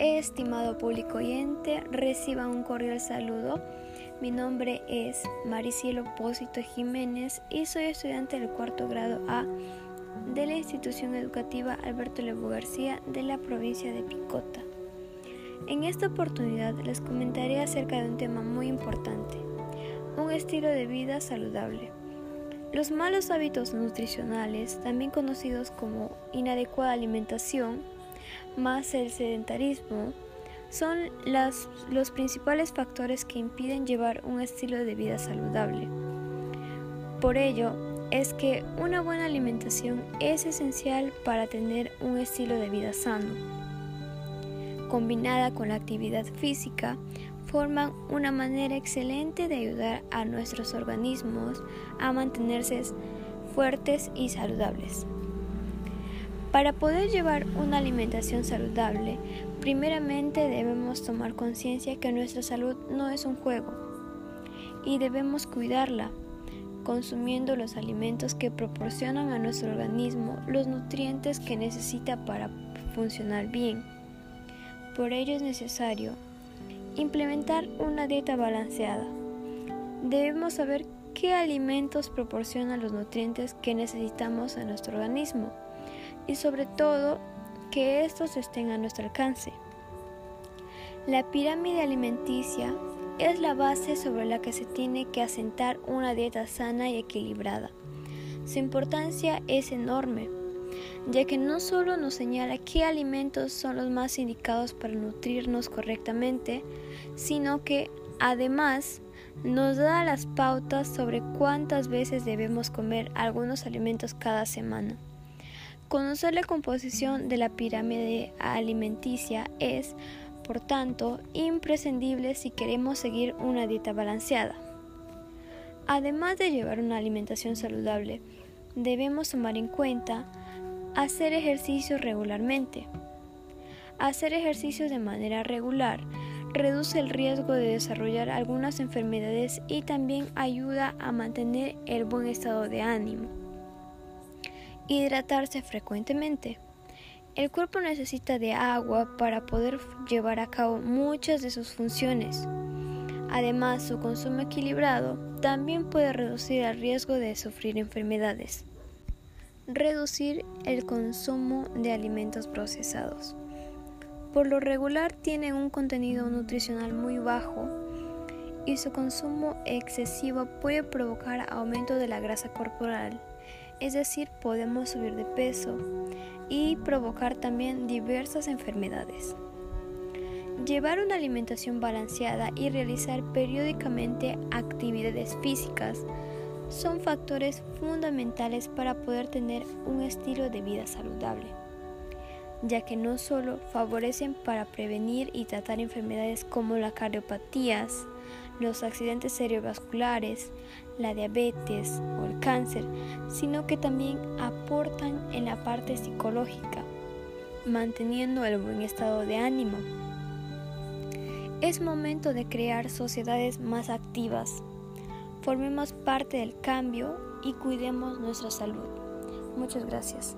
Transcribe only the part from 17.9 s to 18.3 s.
de un